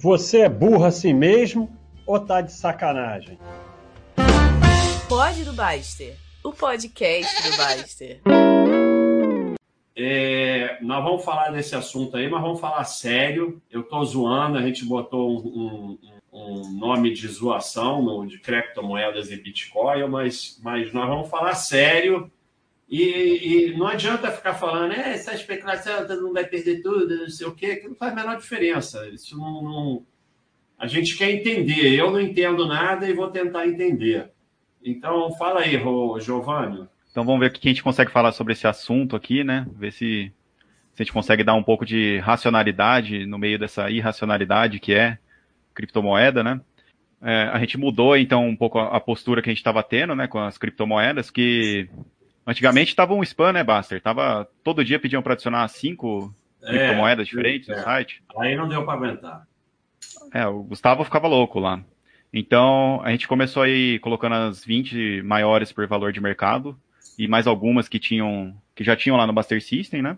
[0.00, 3.36] Você é burro assim mesmo ou tá de sacanagem?
[5.08, 8.20] Pode do Baster, o podcast do Baster.
[9.96, 13.60] É, nós vamos falar desse assunto aí, mas vamos falar sério.
[13.68, 15.98] Eu tô zoando, a gente botou um,
[16.32, 21.56] um, um nome de zoação no, de criptomoedas e Bitcoin, mas, mas nós vamos falar
[21.56, 22.30] sério.
[22.88, 23.02] E,
[23.72, 27.46] e, não adianta ficar falando, é, essa especulação todo mundo vai perder tudo, não sei
[27.46, 29.06] o quê, que não faz a menor diferença.
[29.08, 30.06] Isso não, não,
[30.78, 31.94] A gente quer entender.
[31.94, 34.30] Eu não entendo nada e vou tentar entender.
[34.82, 35.78] Então, fala aí,
[36.20, 36.88] Giovanni.
[37.10, 39.66] Então vamos ver o que a gente consegue falar sobre esse assunto aqui, né?
[39.74, 40.32] Ver se,
[40.94, 45.18] se a gente consegue dar um pouco de racionalidade no meio dessa irracionalidade que é
[45.74, 46.60] criptomoeda, né?
[47.20, 50.28] É, a gente mudou então um pouco a, postura que a gente estava tendo, né,
[50.28, 51.88] com as criptomoedas, que
[52.48, 54.00] Antigamente tava um spam, né, Baster?
[54.00, 57.76] Tava, todo dia pediam para adicionar cinco é, criptomoedas diferentes é.
[57.76, 58.22] no site.
[58.38, 59.46] Aí não deu para aguentar.
[60.32, 61.84] É, o Gustavo ficava louco lá.
[62.32, 66.74] Então, a gente começou aí colocando as 20 maiores por valor de mercado
[67.18, 70.16] e mais algumas que tinham que já tinham lá no Buster System, né?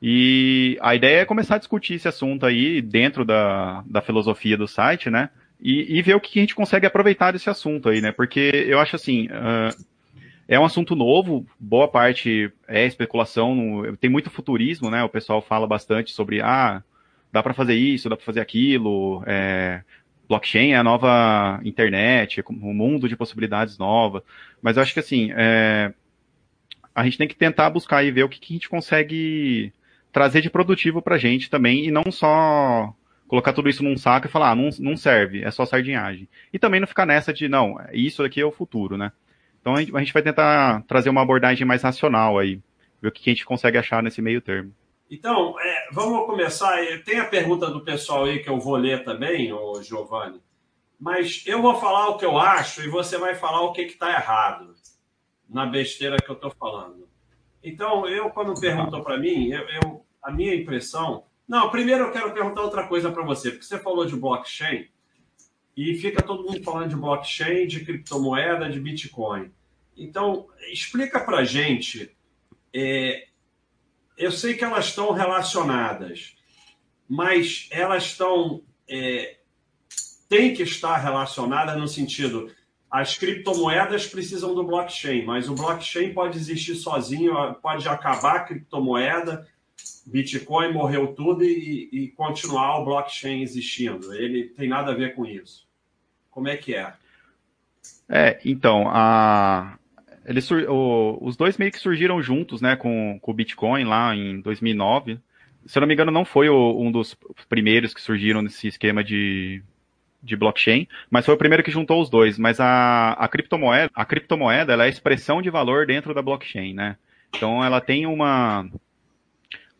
[0.00, 4.66] E a ideia é começar a discutir esse assunto aí dentro da, da filosofia do
[4.66, 5.28] site, né?
[5.60, 8.12] E, e ver o que a gente consegue aproveitar desse assunto aí, né?
[8.12, 9.89] Porque eu acho assim, uh,
[10.50, 15.04] é um assunto novo, boa parte é especulação, tem muito futurismo, né?
[15.04, 16.82] O pessoal fala bastante sobre, ah,
[17.30, 19.84] dá para fazer isso, dá para fazer aquilo, é,
[20.28, 24.24] blockchain é a nova internet, um mundo de possibilidades nova.
[24.60, 25.94] Mas eu acho que assim, é,
[26.92, 29.72] a gente tem que tentar buscar e ver o que, que a gente consegue
[30.12, 32.92] trazer de produtivo para a gente também, e não só
[33.28, 36.28] colocar tudo isso num saco e falar, ah, não, não serve, é só sardinhagem.
[36.52, 39.12] E também não ficar nessa de, não, isso aqui é o futuro, né?
[39.60, 42.60] Então a gente, vai tentar trazer uma abordagem mais racional aí,
[43.00, 44.74] ver o que a gente consegue achar nesse meio termo.
[45.10, 46.78] Então, é, vamos começar.
[47.04, 50.40] Tem a pergunta do pessoal aí que eu vou ler também, ô Giovanni.
[50.98, 54.10] Mas eu vou falar o que eu acho e você vai falar o que está
[54.12, 54.74] errado
[55.48, 57.08] na besteira que eu estou falando.
[57.62, 61.24] Então, eu, quando perguntou para mim, eu, eu, a minha impressão.
[61.48, 64.86] Não, primeiro eu quero perguntar outra coisa para você, porque você falou de blockchain
[65.76, 69.50] e fica todo mundo falando de blockchain, de criptomoeda, de Bitcoin.
[69.96, 72.14] Então, explica para gente.
[72.74, 73.26] É,
[74.16, 76.36] eu sei que elas estão relacionadas,
[77.08, 78.62] mas elas estão.
[78.88, 79.36] É,
[80.28, 82.52] tem que estar relacionadas no sentido.
[82.90, 89.46] As criptomoedas precisam do blockchain, mas o blockchain pode existir sozinho, pode acabar a criptomoeda,
[90.10, 94.12] Bitcoin morreu tudo e, e continuar o blockchain existindo.
[94.12, 95.68] Ele tem nada a ver com isso.
[96.30, 96.92] Como é que é?
[98.08, 99.78] É, então, a,
[100.26, 104.40] eles, o, os dois meio que surgiram juntos, né, com, com o Bitcoin lá em
[104.40, 105.18] 2009.
[105.64, 107.16] Se eu não me engano, não foi o, um dos
[107.48, 109.62] primeiros que surgiram nesse esquema de,
[110.20, 112.36] de blockchain, mas foi o primeiro que juntou os dois.
[112.36, 116.74] Mas a, a criptomoeda, a criptomoeda, ela é a expressão de valor dentro da blockchain,
[116.74, 116.96] né?
[117.34, 118.68] Então ela tem uma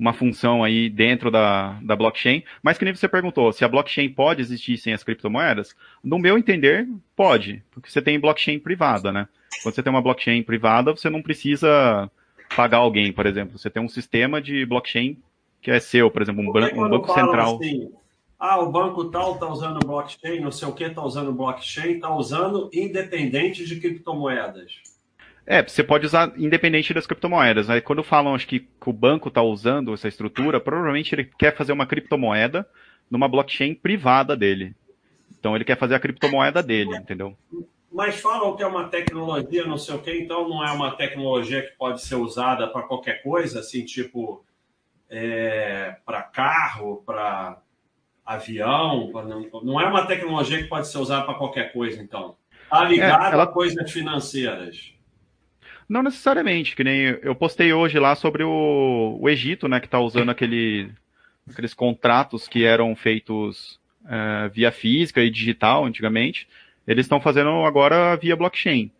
[0.00, 4.08] uma função aí dentro da, da blockchain, mas que nem você perguntou, se a blockchain
[4.08, 9.28] pode existir sem as criptomoedas, no meu entender, pode, porque você tem blockchain privada, né?
[9.62, 12.10] Quando você tem uma blockchain privada, você não precisa
[12.56, 13.58] pagar alguém, por exemplo.
[13.58, 15.18] Você tem um sistema de blockchain
[15.60, 17.56] que é seu, por exemplo, um, um banco central.
[17.56, 17.92] Assim,
[18.38, 22.08] ah, o banco tal está usando blockchain, não sei o que está usando blockchain, está
[22.14, 24.80] usando independente de criptomoedas.
[25.50, 27.68] É, você pode usar independente das criptomoedas.
[27.68, 31.56] Aí quando falam acho que, que o banco está usando essa estrutura, provavelmente ele quer
[31.56, 32.64] fazer uma criptomoeda
[33.10, 34.76] numa blockchain privada dele.
[35.36, 37.36] Então ele quer fazer a criptomoeda dele, entendeu?
[37.90, 41.62] Mas falam que é uma tecnologia, não sei o quê, então não é uma tecnologia
[41.62, 44.44] que pode ser usada para qualquer coisa, assim, tipo
[45.10, 47.58] é, para carro, para
[48.24, 49.10] avião.
[49.10, 52.36] Pra, não, não, é uma tecnologia que pode ser usada para qualquer coisa, então.
[52.62, 53.42] Está ligado é, ela...
[53.42, 54.99] a coisas financeiras.
[55.90, 59.98] Não necessariamente, que nem eu postei hoje lá sobre o, o Egito, né, que está
[59.98, 60.88] usando aquele,
[61.50, 66.46] aqueles contratos que eram feitos é, via física e digital antigamente,
[66.86, 68.92] eles estão fazendo agora via blockchain.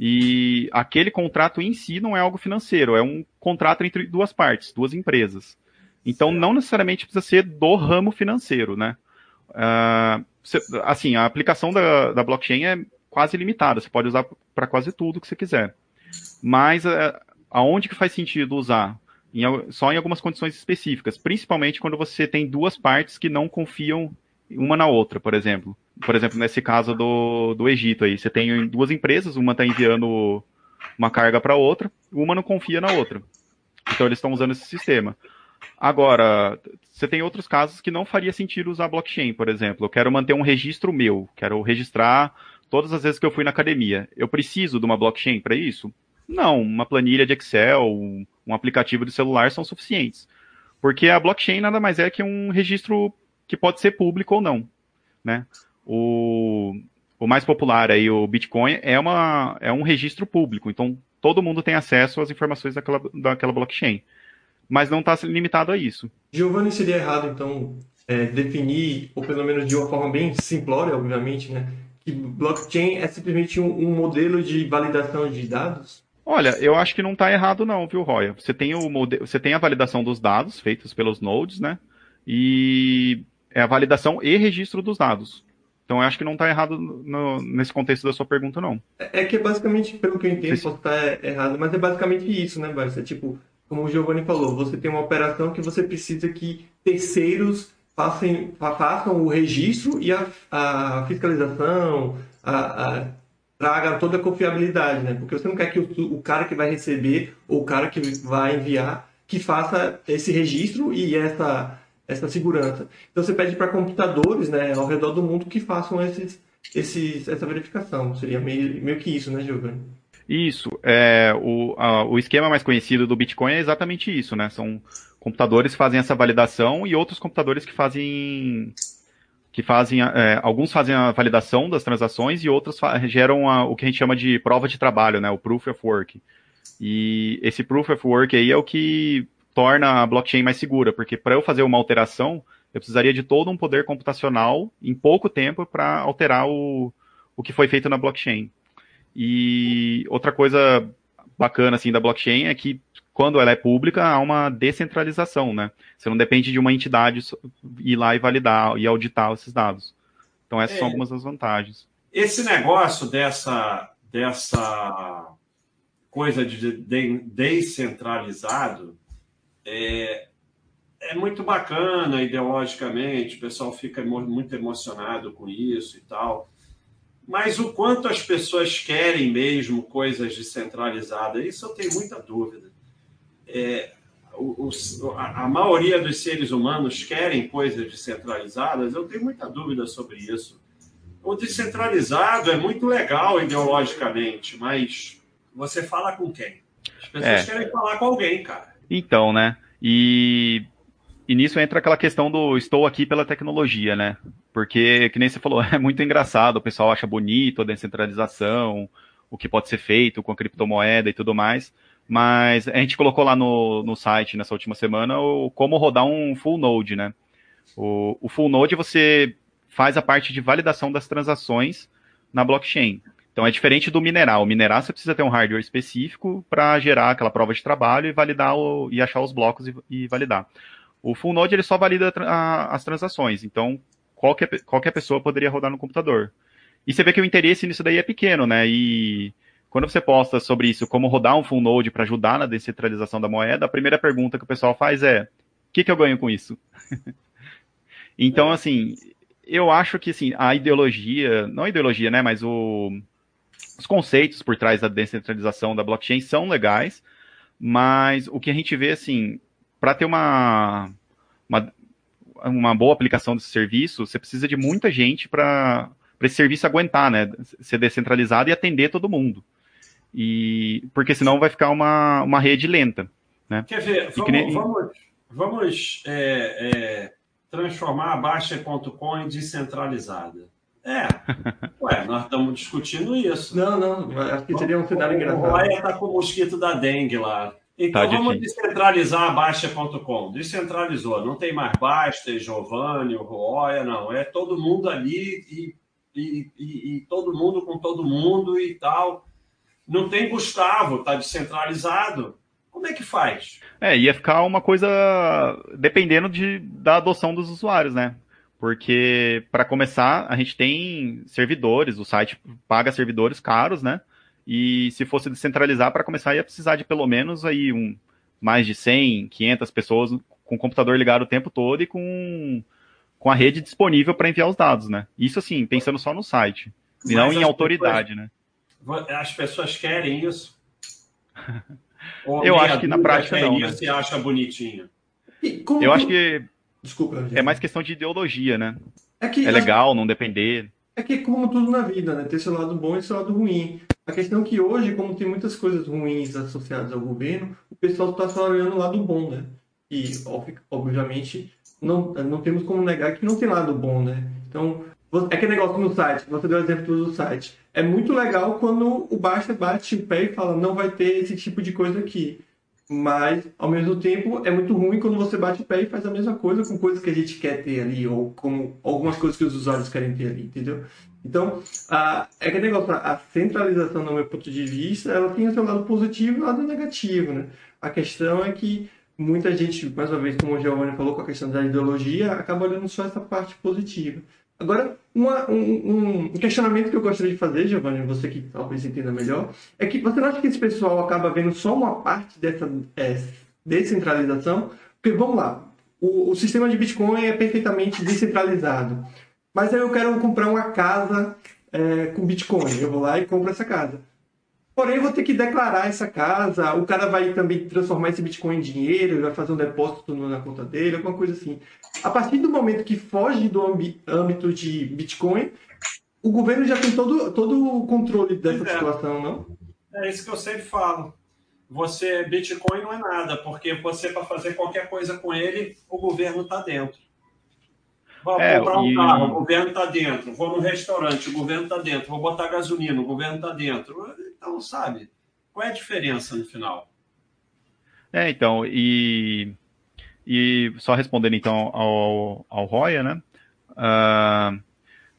[0.00, 4.72] E aquele contrato em si não é algo financeiro, é um contrato entre duas partes,
[4.72, 5.54] duas empresas.
[6.02, 8.96] Então não necessariamente precisa ser do ramo financeiro, né?
[9.50, 10.24] Uh,
[10.84, 12.78] assim, a aplicação da, da blockchain é
[13.10, 14.24] quase limitada, você pode usar
[14.54, 15.74] para quase tudo que você quiser.
[16.42, 17.18] Mas uh,
[17.50, 18.98] aonde que faz sentido usar?
[19.32, 24.10] Em, só em algumas condições específicas, principalmente quando você tem duas partes que não confiam
[24.50, 25.76] uma na outra, por exemplo.
[26.00, 30.42] Por exemplo, nesse caso do, do Egito aí, você tem duas empresas, uma está enviando
[30.98, 33.22] uma carga para outra, uma não confia na outra.
[33.92, 35.16] Então eles estão usando esse sistema.
[35.76, 36.58] Agora,
[36.90, 39.84] você tem outros casos que não faria sentido usar blockchain, por exemplo.
[39.84, 42.34] Eu quero manter um registro meu, quero registrar
[42.70, 44.08] todas as vezes que eu fui na academia.
[44.16, 45.92] Eu preciso de uma blockchain para isso?
[46.26, 50.28] Não, uma planilha de Excel, um aplicativo de celular são suficientes.
[50.80, 53.12] Porque a blockchain nada mais é que um registro
[53.46, 54.68] que pode ser público ou não.
[55.24, 55.46] Né?
[55.84, 56.74] O,
[57.18, 60.70] o mais popular aí, o Bitcoin, é, uma, é um registro público.
[60.70, 64.02] Então, todo mundo tem acesso às informações daquela, daquela blockchain.
[64.68, 66.10] Mas não está limitado a isso.
[66.30, 71.50] Giovanni, seria errado, então, é, definir, ou pelo menos de uma forma bem simplória, obviamente,
[71.50, 71.72] né,
[72.08, 76.02] que blockchain é simplesmente um, um modelo de validação de dados?
[76.24, 78.34] Olha, eu acho que não está errado não, viu, Roya?
[78.38, 81.78] Você tem o modelo, você tem a validação dos dados feitos pelos nodes, né?
[82.26, 85.44] E é a validação e registro dos dados.
[85.84, 88.80] Então eu acho que não está errado no, nesse contexto da sua pergunta, não.
[88.98, 92.60] É, é que basicamente, pelo que eu entendo, posso estar errado, mas é basicamente isso,
[92.60, 93.00] né, Barça?
[93.00, 93.38] É tipo,
[93.68, 99.22] como o Giovanni falou, você tem uma operação que você precisa que terceiros façam, façam
[99.24, 103.06] o registro e a, a fiscalização, a, a,
[103.58, 105.14] traga toda a confiabilidade, né?
[105.14, 108.00] Porque você não quer que o, o cara que vai receber ou o cara que
[108.20, 112.88] vai enviar que faça esse registro e essa, essa segurança.
[113.10, 116.40] Então você pede para computadores né, ao redor do mundo que façam esses,
[116.72, 118.14] esses, essa verificação.
[118.14, 119.82] Seria meio, meio que isso, né, Giovanni?
[120.28, 120.70] Isso.
[120.82, 124.50] É, o, a, o esquema mais conhecido do Bitcoin é exatamente isso, né?
[124.50, 124.80] São
[125.18, 128.74] computadores que fazem essa validação e outros computadores que fazem
[129.50, 133.86] que fazem é, alguns fazem a validação das transações e outros geram a, o que
[133.86, 135.30] a gente chama de prova de trabalho, né?
[135.30, 136.20] O proof of work.
[136.78, 141.16] E esse proof of work aí é o que torna a blockchain mais segura, porque
[141.16, 145.64] para eu fazer uma alteração, eu precisaria de todo um poder computacional em pouco tempo
[145.64, 146.92] para alterar o,
[147.34, 148.52] o que foi feito na blockchain.
[149.14, 150.88] E outra coisa
[151.38, 152.80] bacana assim da blockchain é que
[153.12, 155.72] quando ela é pública, há uma descentralização, né?
[155.96, 157.20] Você não depende de uma entidade
[157.80, 159.92] ir lá e validar e auditar esses dados.
[160.46, 161.88] Então essas é, são algumas das vantagens.
[162.12, 165.34] Esse negócio dessa dessa
[166.10, 168.96] coisa de, de descentralizado
[169.64, 170.28] é,
[171.00, 176.50] é muito bacana ideologicamente, o pessoal fica muito emocionado com isso e tal.
[177.28, 182.68] Mas o quanto as pessoas querem mesmo coisas descentralizadas, isso eu tenho muita dúvida
[183.48, 183.92] é,
[184.34, 189.86] o, o, a, a, maioria dos seres humanos querem coisas descentralizadas, eu tenho muita dúvida
[189.86, 190.60] sobre isso.
[191.22, 195.20] O descentralizado é muito legal ideologicamente, mas
[195.54, 196.60] você fala com quem?
[197.02, 197.44] As pessoas é.
[197.44, 198.74] querem falar com alguém, cara.
[198.88, 199.56] Então, né?
[199.82, 200.64] E,
[201.28, 204.16] e nisso entra aquela questão do estou aqui pela tecnologia, né?
[204.50, 208.88] Porque, que nem você falou, é muito engraçado, o pessoal acha bonito a descentralização,
[209.30, 211.70] o que pode ser feito com a criptomoeda e tudo mais.
[212.08, 216.34] Mas a gente colocou lá no, no site nessa última semana o, como rodar um
[216.34, 217.12] full node, né?
[217.76, 219.36] O, o full node você
[219.68, 221.90] faz a parte de validação das transações
[222.32, 223.02] na blockchain.
[223.30, 224.42] Então é diferente do mineral.
[224.42, 228.12] O mineral você precisa ter um hardware específico para gerar aquela prova de trabalho e
[228.12, 230.46] validar o, e achar os blocos e, e validar.
[231.02, 233.44] O full node ele só valida a, as transações.
[233.44, 233.80] Então
[234.18, 236.32] qualquer, qualquer pessoa poderia rodar no computador.
[236.86, 238.66] E você vê que o interesse nisso daí é pequeno, né?
[238.66, 239.32] E
[239.70, 243.28] quando você posta sobre isso, como rodar um full node para ajudar na descentralização da
[243.28, 245.26] moeda, a primeira pergunta que o pessoal faz é: o
[245.72, 246.58] que, que eu ganho com isso?
[248.18, 248.94] então, assim,
[249.46, 252.90] eu acho que assim, a ideologia, não a ideologia, né, mas o,
[253.78, 257.02] os conceitos por trás da descentralização da blockchain são legais,
[257.58, 259.40] mas o que a gente vê, assim,
[259.80, 260.90] para ter uma,
[261.48, 261.72] uma,
[262.44, 265.90] uma boa aplicação desse serviço, você precisa de muita gente para
[266.22, 267.30] esse serviço aguentar, né,
[267.60, 269.42] ser descentralizado e atender todo mundo.
[270.14, 273.10] E, porque senão vai ficar uma, uma rede lenta.
[273.48, 273.64] Né?
[273.66, 274.52] Quer ver, vamos, nem...
[274.52, 274.90] vamos,
[275.30, 277.12] vamos é, é,
[277.50, 280.48] transformar a Baixa.com em descentralizada.
[280.84, 281.06] É,
[281.82, 283.56] ué, nós estamos discutindo isso.
[283.56, 285.44] Não, não, acho que seria um cenário engraçado.
[285.44, 287.54] O Roya está com o mosquito da dengue lá.
[287.78, 288.62] Então tá vamos difícil.
[288.62, 290.32] descentralizar a Baixa.com.
[290.32, 294.12] Descentralizou, não tem mais Basta, Giovanni, o Roya, não.
[294.12, 295.74] É todo mundo ali e,
[296.14, 299.28] e, e, e todo mundo com todo mundo e tal.
[299.86, 302.36] Não tem Gustavo, tá descentralizado.
[302.70, 303.60] Como é que faz?
[303.80, 304.88] É, ia ficar uma coisa
[305.76, 308.16] dependendo de, da adoção dos usuários, né?
[308.58, 314.00] Porque, para começar, a gente tem servidores, o site paga servidores caros, né?
[314.50, 317.94] E se fosse descentralizar, para começar, ia precisar de pelo menos aí um,
[318.40, 320.10] mais de 100, 500 pessoas
[320.42, 322.64] com o computador ligado o tempo todo e com,
[323.18, 325.06] com a rede disponível para enviar os dados, né?
[325.18, 326.72] Isso, assim, pensando só no site,
[327.04, 328.30] e não em autoridade, né?
[329.10, 330.58] As pessoas querem isso?
[332.24, 333.58] Ou eu acho que na prática não.
[333.58, 333.68] Né?
[333.68, 334.88] Isso e acha bonitinho?
[335.82, 336.42] Eu acho que
[336.82, 338.76] Desculpa, é mais questão de ideologia, né?
[339.20, 340.70] É, que, é legal não depender.
[340.98, 342.24] É que como tudo na vida, né?
[342.24, 343.80] Ter seu lado bom e seu lado ruim.
[344.04, 348.10] A questão é que hoje, como tem muitas coisas ruins associadas ao governo, o pessoal
[348.10, 349.44] está só olhando o lado bom, né?
[349.88, 350.10] E,
[350.68, 354.28] obviamente, não, não temos como negar que não tem lado bom, né?
[354.48, 354.86] Então,
[355.30, 357.56] é aquele negócio no site, você deu exemplo do site.
[357.72, 361.36] É muito legal quando o Basta bate o pé e fala, não vai ter esse
[361.36, 362.40] tipo de coisa aqui.
[362.90, 366.10] Mas, ao mesmo tempo, é muito ruim quando você bate o pé e faz a
[366.10, 369.44] mesma coisa com coisas que a gente quer ter ali, ou com algumas coisas que
[369.44, 370.84] os usuários querem ter ali, entendeu?
[371.22, 375.52] Então, a, é que negócio, a centralização, no meu ponto de vista, ela tem o
[375.52, 377.48] seu lado positivo e o lado negativo, né?
[377.80, 381.26] A questão é que muita gente, mais uma vez, como o Giovanni falou, com a
[381.26, 384.22] questão da ideologia, acaba olhando só essa parte positiva.
[384.60, 389.12] Agora, uma, um, um, questionamento que eu gostaria de fazer, Giovanni, você que talvez entenda
[389.12, 392.68] melhor, é que você não acha que esse pessoal acaba vendo só uma parte dessa
[392.96, 393.22] é,
[393.64, 394.70] descentralização?
[395.00, 395.64] Porque, vamos lá,
[396.00, 399.06] o, o, sistema de Bitcoin é perfeitamente descentralizado,
[399.54, 401.36] mas aí eu quero comprar uma casa
[401.72, 404.00] é, com Bitcoin, eu vou lá e compro essa casa.
[404.78, 408.58] Porém, eu vou ter que declarar essa casa, o cara vai também transformar esse Bitcoin
[408.58, 411.58] em dinheiro, vai fazer um depósito na conta dele, alguma coisa assim.
[412.00, 413.60] A partir do momento que foge do
[414.06, 415.50] âmbito de Bitcoin,
[416.22, 418.72] o governo já tem todo, todo o controle dessa é.
[418.74, 419.46] situação, não?
[419.96, 421.12] É isso que eu sempre falo.
[421.68, 426.42] Você, Bitcoin não é nada, porque você, para fazer qualquer coisa com ele, o governo
[426.42, 427.00] está dentro.
[428.22, 428.94] Vou é, comprar um e...
[428.94, 430.32] carro, o governo está dentro.
[430.34, 432.08] Vou no restaurante, o governo está dentro.
[432.08, 434.14] Vou botar gasolina, o governo está dentro.
[434.48, 435.10] Então, sabe,
[435.52, 436.90] qual é a diferença no final?
[438.10, 439.54] É, então, e,
[440.26, 443.22] e só respondendo então ao, ao Roya, né?
[443.72, 444.60] Uh,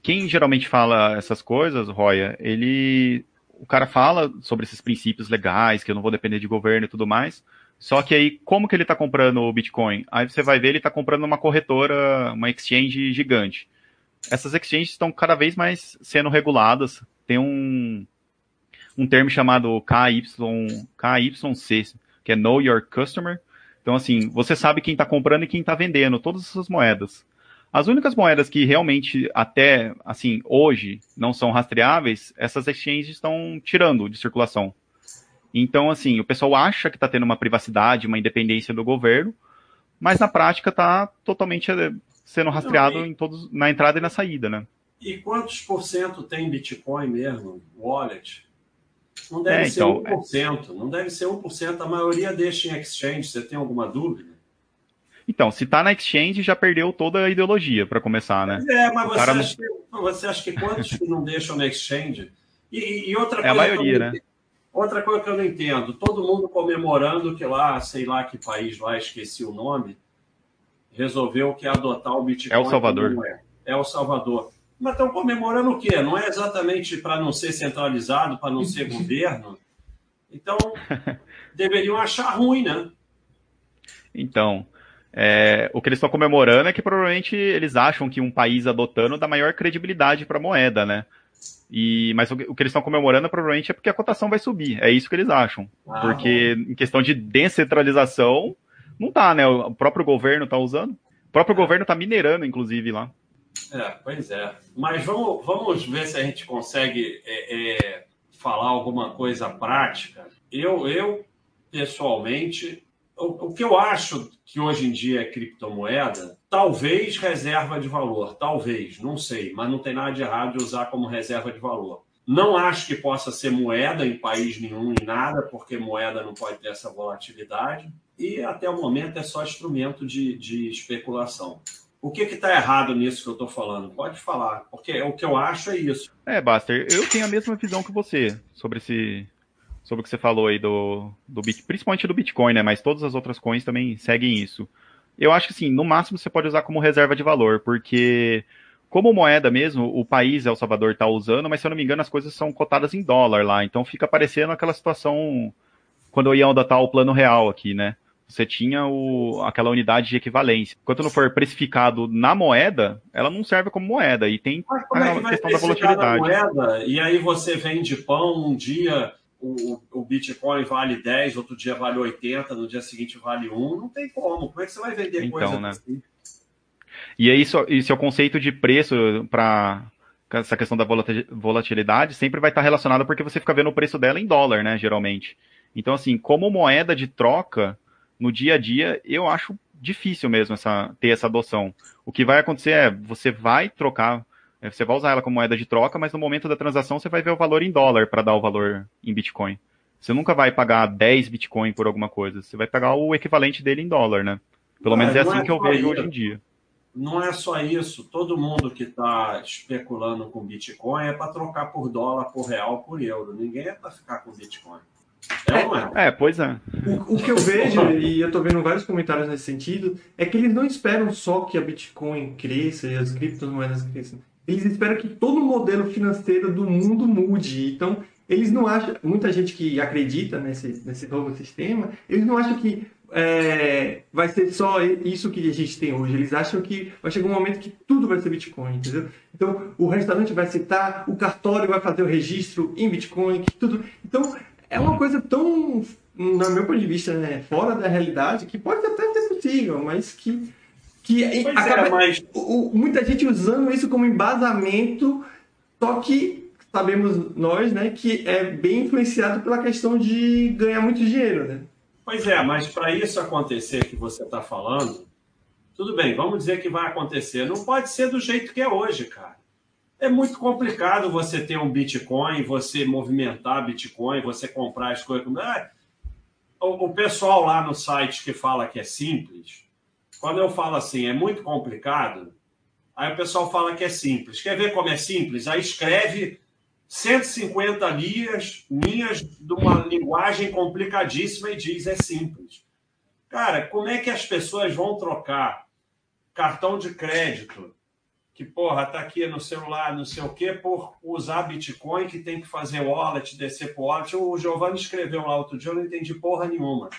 [0.02, 3.24] quem geralmente fala essas coisas, Roya, ele.
[3.54, 6.90] O cara fala sobre esses princípios legais, que eu não vou depender de governo e
[6.90, 7.44] tudo mais,
[7.78, 10.06] só que aí, como que ele está comprando o Bitcoin?
[10.12, 13.70] Aí você vai ver, ele está comprando uma corretora, uma exchange gigante.
[14.32, 17.04] Essas exchanges estão cada vez mais sendo reguladas.
[17.28, 18.08] Tem um,
[19.00, 20.24] um termo chamado KY,
[20.98, 23.40] KYC, que é Know Your Customer.
[23.82, 27.26] Então, assim, você sabe quem está comprando e quem está vendendo todas essas moedas.
[27.72, 34.10] As únicas moedas que realmente, até, assim, hoje, não são rastreáveis, essas exchanges estão tirando
[34.10, 34.74] de circulação.
[35.54, 39.34] Então, assim, o pessoal acha que está tendo uma privacidade, uma independência do governo,
[39.98, 41.94] mas na prática está totalmente eh,
[42.26, 43.10] sendo rastreado Não, e...
[43.10, 44.68] em todos, na entrada e na saída, né?
[45.00, 48.49] E quantos por cento tem Bitcoin mesmo, wallet?
[49.32, 50.74] Não deve é, ser então, 1%, é...
[50.74, 54.30] não deve ser 1%, a maioria deixa em exchange, você tem alguma dúvida?
[55.28, 58.60] Então, se está na exchange, já perdeu toda a ideologia, para começar, né?
[58.68, 62.32] É, mas você, acha que, você, acha que, quantos que não deixam na exchange?
[62.72, 63.48] E, e outra coisa.
[63.48, 64.20] É a maioria, né?
[64.74, 68.80] Outra coisa que eu não entendo, todo mundo comemorando que lá, sei lá que país
[68.80, 69.98] lá, esqueci o nome,
[70.92, 72.56] resolveu que adotar o Bitcoin.
[72.56, 73.26] É o Salvador.
[73.26, 73.42] É.
[73.66, 74.52] é o Salvador.
[74.80, 76.02] Mas estão comemorando o quê?
[76.02, 79.58] Não é exatamente para não ser centralizado, para não ser governo?
[80.32, 80.58] Então,
[81.54, 82.90] deveriam achar ruim, né?
[84.14, 84.66] Então,
[85.12, 89.18] é, o que eles estão comemorando é que provavelmente eles acham que um país adotando
[89.18, 91.06] dá maior credibilidade para a moeda, né?
[91.70, 94.82] E, mas o, o que eles estão comemorando provavelmente é porque a cotação vai subir.
[94.82, 95.70] É isso que eles acham.
[95.88, 96.72] Ah, porque bom.
[96.72, 98.56] em questão de descentralização,
[99.00, 99.46] não tá, né?
[99.46, 100.92] O próprio governo tá usando.
[100.92, 101.58] O próprio é.
[101.58, 103.12] governo tá minerando, inclusive, lá.
[103.72, 104.56] É, pois é.
[104.76, 110.28] Mas vamos, vamos ver se a gente consegue é, é, falar alguma coisa prática.
[110.52, 111.26] Eu, eu
[111.72, 112.86] pessoalmente,
[113.16, 118.36] o, o que eu acho que hoje em dia é criptomoeda, talvez reserva de valor,
[118.36, 122.04] talvez, não sei, mas não tem nada de errado de usar como reserva de valor.
[122.26, 126.60] Não acho que possa ser moeda em país nenhum, em nada, porque moeda não pode
[126.60, 127.92] ter essa volatilidade.
[128.20, 131.60] E até o momento é só instrumento de, de especulação.
[132.02, 133.90] O que está errado nisso que eu estou falando?
[133.90, 136.10] Pode falar, porque o que eu acho é isso.
[136.26, 139.28] É, Baster, eu tenho a mesma visão que você sobre esse,
[139.84, 142.64] sobre o que você falou aí do, do Bitcoin, principalmente do Bitcoin, né?
[142.64, 144.68] Mas todas as outras coins também seguem isso.
[145.18, 148.46] Eu acho que sim, no máximo você pode usar como reserva de valor, porque
[148.90, 152.02] como moeda mesmo, o país El Salvador está usando, mas se eu não me engano
[152.02, 155.54] as coisas são cotadas em dólar lá, então fica parecendo aquela situação
[156.12, 157.98] quando eu ia adotar o plano real aqui, né?
[158.30, 160.78] Você tinha o, aquela unidade de equivalência.
[160.80, 164.30] Enquanto não for precificado na moeda, ela não serve como moeda.
[164.30, 166.22] E tem a questão da volatilidade.
[166.22, 171.74] Moeda, e aí você vende pão um dia o, o Bitcoin vale 10, outro dia
[171.74, 174.50] vale 80, no dia seguinte vale 1, não tem como.
[174.50, 175.70] Como é que você vai vender então, coisa né?
[175.70, 176.02] assim?
[177.18, 178.96] E aí, isso, isso é o conceito de preço
[179.32, 179.86] para
[180.30, 180.86] essa questão da
[181.32, 184.78] volatilidade, sempre vai estar relacionado porque você fica vendo o preço dela em dólar, né,
[184.78, 185.36] geralmente.
[185.76, 187.78] Então, assim, como moeda de troca,
[188.20, 191.74] no dia a dia, eu acho difícil mesmo essa, ter essa adoção.
[192.06, 194.26] O que vai acontecer é, você vai trocar,
[194.62, 197.08] é, você vai usar ela como moeda de troca, mas no momento da transação você
[197.08, 199.58] vai ver o valor em dólar para dar o valor em Bitcoin.
[200.00, 203.82] Você nunca vai pagar 10 Bitcoin por alguma coisa, você vai pagar o equivalente dele
[203.82, 204.40] em dólar, né?
[204.82, 206.42] Pelo menos é assim é que eu vejo hoje em dia.
[206.96, 208.04] Não é só isso.
[208.06, 213.02] Todo mundo que está especulando com Bitcoin é para trocar por dólar, por real, por
[213.02, 213.34] euro.
[213.34, 214.80] Ninguém é para ficar com Bitcoin.
[215.48, 216.08] É, é?
[216.08, 216.60] é pois é.
[216.86, 220.38] O, o, que eu vejo, e eu estou vendo vários comentários nesse sentido, é que
[220.38, 224.20] eles não esperam só que a Bitcoin cresça e as criptomoedas cresçam.
[224.48, 227.72] Eles esperam que todo o modelo financeiro do mundo mude.
[227.74, 232.58] Então, eles não acham, muita gente que acredita nesse, nesse novo sistema, eles não acham
[232.58, 236.14] que é, vai ser só isso que a gente tem hoje.
[236.14, 239.10] Eles acham que vai chegar um momento que tudo vai ser Bitcoin, entendeu?
[239.34, 243.84] Então, o restaurante vai citar, o cartório vai fazer o registro em Bitcoin, tudo.
[244.06, 244.36] Então,
[244.70, 245.84] é uma coisa tão,
[246.16, 250.12] no meu ponto de vista, né, fora da realidade, que pode até ser possível, mas
[250.14, 250.54] que,
[251.02, 252.24] que acaba, é, mas...
[252.34, 255.26] o, muita gente usando isso como embasamento,
[255.82, 261.48] só que sabemos nós, né, que é bem influenciado pela questão de ganhar muito dinheiro,
[261.48, 261.62] né?
[262.06, 265.08] Pois é, mas para isso acontecer que você está falando,
[265.76, 267.46] tudo bem, vamos dizer que vai acontecer.
[267.46, 269.39] Não pode ser do jeito que é hoje, cara.
[270.00, 275.28] É muito complicado você ter um Bitcoin, você movimentar Bitcoin, você comprar as coisas.
[275.36, 275.72] É,
[276.60, 279.66] o pessoal lá no site que fala que é simples,
[280.22, 282.34] quando eu falo assim, é muito complicado,
[282.96, 284.42] aí o pessoal fala que é simples.
[284.42, 285.48] Quer ver como é simples?
[285.48, 286.40] Aí escreve
[286.88, 292.66] 150 linhas, linhas de uma linguagem complicadíssima e diz é simples.
[293.28, 295.68] Cara, como é que as pessoas vão trocar
[296.34, 297.76] cartão de crédito
[298.40, 302.40] que, porra, tá aqui no celular, não sei o quê, por usar Bitcoin, que tem
[302.40, 304.16] que fazer wallet, descer pro wallet.
[304.16, 306.90] O Giovanni escreveu lá outro dia, eu não entendi porra nenhuma.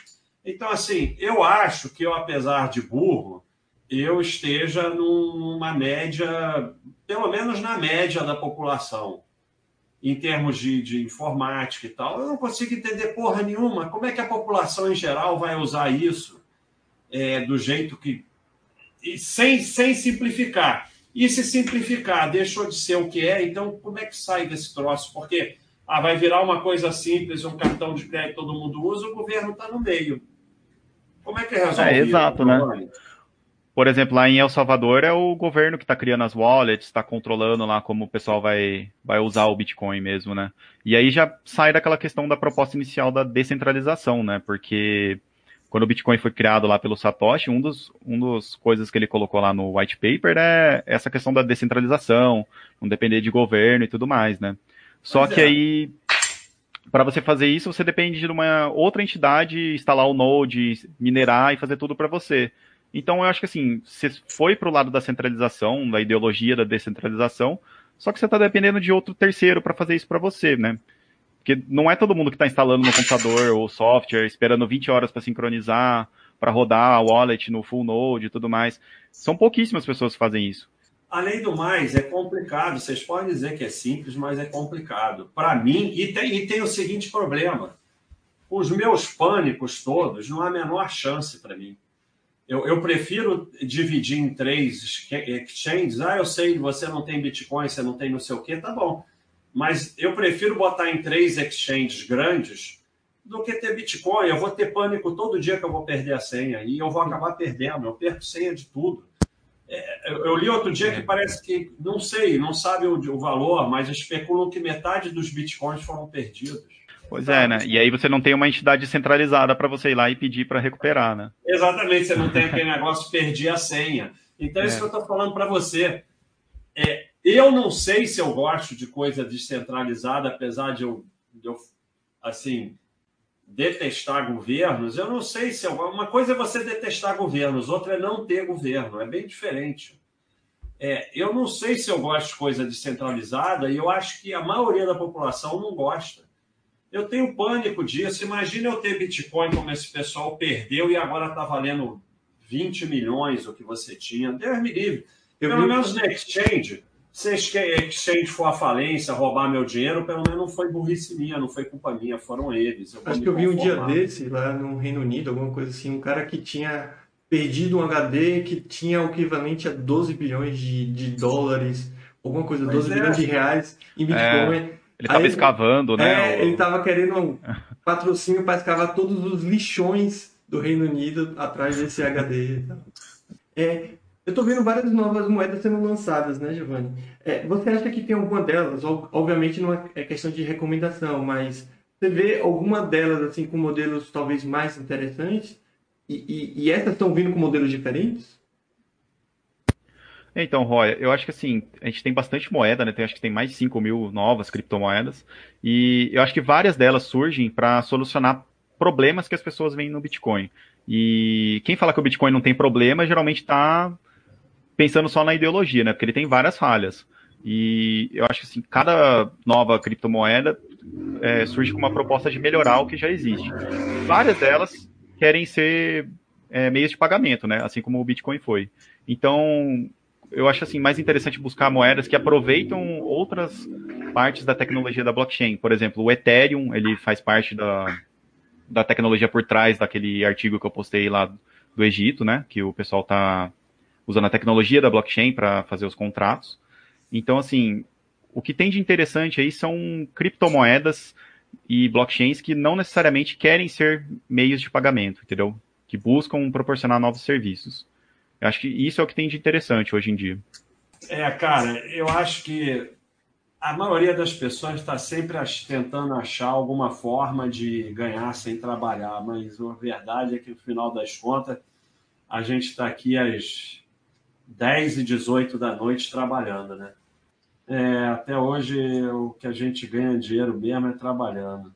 [0.44, 3.42] Então, assim, eu acho que eu, apesar de burro,
[3.88, 6.74] eu esteja numa média,
[7.06, 9.22] pelo menos na média da população,
[10.02, 12.20] em termos de, de informática e tal.
[12.20, 13.88] Eu não consigo entender porra nenhuma.
[13.88, 16.44] Como é que a população em geral vai usar isso
[17.10, 18.26] é, do jeito que.
[19.02, 20.89] E sem, sem simplificar.
[21.14, 24.74] E se simplificar, deixou de ser o que é, então como é que sai desse
[24.74, 25.12] troço?
[25.12, 29.14] Porque ah, vai virar uma coisa simples, um cartão de crédito todo mundo usa, o
[29.14, 30.22] governo está no meio.
[31.24, 32.88] Como é que resolve é, exato, né?
[33.74, 37.02] Por exemplo, lá em El Salvador é o governo que está criando as wallets, está
[37.02, 40.52] controlando lá como o pessoal vai, vai usar o Bitcoin mesmo, né?
[40.84, 44.42] E aí já sai daquela questão da proposta inicial da descentralização, né?
[44.44, 45.20] Porque
[45.70, 49.06] quando o Bitcoin foi criado lá pelo Satoshi, um dos, um dos coisas que ele
[49.06, 52.44] colocou lá no white paper é essa questão da descentralização,
[52.82, 54.56] não depender de governo e tudo mais, né?
[55.00, 55.44] Só que é.
[55.44, 55.90] aí,
[56.90, 61.56] para você fazer isso, você depende de uma outra entidade instalar o Node, minerar e
[61.56, 62.50] fazer tudo para você.
[62.92, 66.64] Então, eu acho que assim, você foi para o lado da centralização, da ideologia da
[66.64, 67.60] descentralização,
[67.96, 70.80] só que você está dependendo de outro terceiro para fazer isso para você, né?
[71.40, 75.10] Porque não é todo mundo que está instalando no computador ou software, esperando 20 horas
[75.10, 76.06] para sincronizar,
[76.38, 78.78] para rodar a wallet no full node e tudo mais.
[79.10, 80.68] São pouquíssimas pessoas que fazem isso.
[81.08, 82.78] Além do mais, é complicado.
[82.78, 85.30] Vocês podem dizer que é simples, mas é complicado.
[85.34, 87.76] Para mim, e tem, e tem o seguinte problema:
[88.48, 91.76] os meus pânicos todos não há a menor chance para mim.
[92.46, 96.00] Eu, eu, prefiro dividir em três exchanges.
[96.00, 98.72] Ah, eu sei, você não tem Bitcoin, você não tem não sei o quê, tá
[98.72, 99.04] bom
[99.52, 102.80] mas eu prefiro botar em três exchanges grandes
[103.24, 104.28] do que ter Bitcoin.
[104.28, 107.02] Eu vou ter pânico todo dia que eu vou perder a senha e eu vou
[107.02, 107.86] acabar perdendo.
[107.86, 109.04] Eu perco senha de tudo.
[109.68, 113.70] É, eu li outro dia que parece que, não sei, não sabe o, o valor,
[113.70, 116.64] mas especulam que metade dos bitcoins foram perdidos.
[117.08, 117.58] Pois é, né?
[117.66, 120.60] E aí você não tem uma entidade centralizada para você ir lá e pedir para
[120.60, 121.30] recuperar, né?
[121.46, 124.12] Exatamente, você não tem aquele negócio de perder a senha.
[124.38, 126.04] Então, é isso que eu estou falando para você.
[126.74, 131.56] É, eu não sei se eu gosto de coisa descentralizada, apesar de eu, de eu
[132.22, 132.78] assim,
[133.46, 134.96] detestar governos.
[134.96, 135.72] Eu não sei se eu...
[135.72, 139.00] uma coisa é você detestar governos, outra é não ter governo.
[139.00, 140.00] É bem diferente.
[140.78, 144.42] É, eu não sei se eu gosto de coisa descentralizada e eu acho que a
[144.42, 146.22] maioria da população não gosta.
[146.90, 148.24] Eu tenho pânico disso.
[148.24, 152.02] Imagina eu ter Bitcoin como esse pessoal perdeu e agora está valendo
[152.48, 154.32] 20 milhões o que você tinha.
[154.32, 155.06] Deus me livre.
[155.40, 160.38] Pelo menos no exchange, se a Exchange for à falência, roubar meu dinheiro, pelo menos
[160.38, 162.94] não foi burrice minha, não foi culpa minha, foram eles.
[162.94, 165.90] Eu Acho que eu vi um dia desse, lá no Reino Unido, alguma coisa assim,
[165.90, 166.90] um cara que tinha
[167.28, 171.92] perdido um HD que tinha o equivalente a 12 bilhões de, de dólares,
[172.24, 172.94] alguma coisa, 12 é.
[172.94, 174.56] bilhões de reais em Bitcoin.
[174.56, 176.34] É, ele estava escavando, né?
[176.34, 177.38] É, ele estava querendo um
[177.84, 182.62] patrocínio para escavar todos os lixões do Reino Unido atrás desse HD.
[183.56, 183.90] É,
[184.26, 186.92] eu estou vendo várias novas moedas sendo lançadas, né, Giovanni?
[187.24, 188.84] É, você acha que tem alguma delas?
[188.84, 194.44] Obviamente não é questão de recomendação, mas você vê alguma delas assim com modelos talvez
[194.44, 195.60] mais interessantes?
[196.08, 196.24] E,
[196.56, 198.40] e, e essas estão vindo com modelos diferentes?
[200.34, 202.92] Então, Roy, eu acho que assim, a gente tem bastante moeda, né?
[202.92, 205.26] Tem, acho que tem mais de 5 mil novas criptomoedas.
[205.62, 208.44] E eu acho que várias delas surgem para solucionar
[208.78, 210.50] problemas que as pessoas veem no Bitcoin.
[210.86, 213.92] E quem fala que o Bitcoin não tem problema, geralmente está
[214.80, 215.92] pensando só na ideologia, né?
[215.92, 217.06] Porque ele tem várias falhas.
[217.44, 220.58] E eu acho que assim, cada nova criptomoeda
[221.20, 223.46] é, surge com uma proposta de melhorar o que já existe.
[224.06, 226.08] Várias delas querem ser
[226.48, 227.62] é, meios de pagamento, né?
[227.62, 228.70] Assim como o Bitcoin foi.
[229.06, 229.86] Então,
[230.32, 233.68] eu acho assim mais interessante buscar moedas que aproveitam outras
[234.14, 235.58] partes da tecnologia da blockchain.
[235.58, 237.98] Por exemplo, o Ethereum, ele faz parte da,
[238.66, 241.30] da tecnologia por trás daquele artigo que eu postei lá
[241.76, 242.46] do Egito, né?
[242.48, 243.52] Que o pessoal está
[244.10, 246.58] usando a tecnologia da blockchain para fazer os contratos.
[247.10, 247.84] Então, assim,
[248.32, 251.14] o que tem de interessante aí são criptomoedas
[251.68, 255.58] e blockchains que não necessariamente querem ser meios de pagamento, entendeu?
[255.86, 257.86] Que buscam proporcionar novos serviços.
[258.40, 260.38] Eu acho que isso é o que tem de interessante hoje em dia.
[261.08, 262.90] É, cara, eu acho que
[263.60, 269.60] a maioria das pessoas está sempre tentando achar alguma forma de ganhar sem trabalhar, mas
[269.60, 271.58] a verdade é que no final das contas
[272.28, 273.79] a gente está aqui às
[274.50, 276.92] 10 e 18 da noite trabalhando, né?
[277.68, 281.72] É, até hoje o que a gente ganha dinheiro mesmo é trabalhando.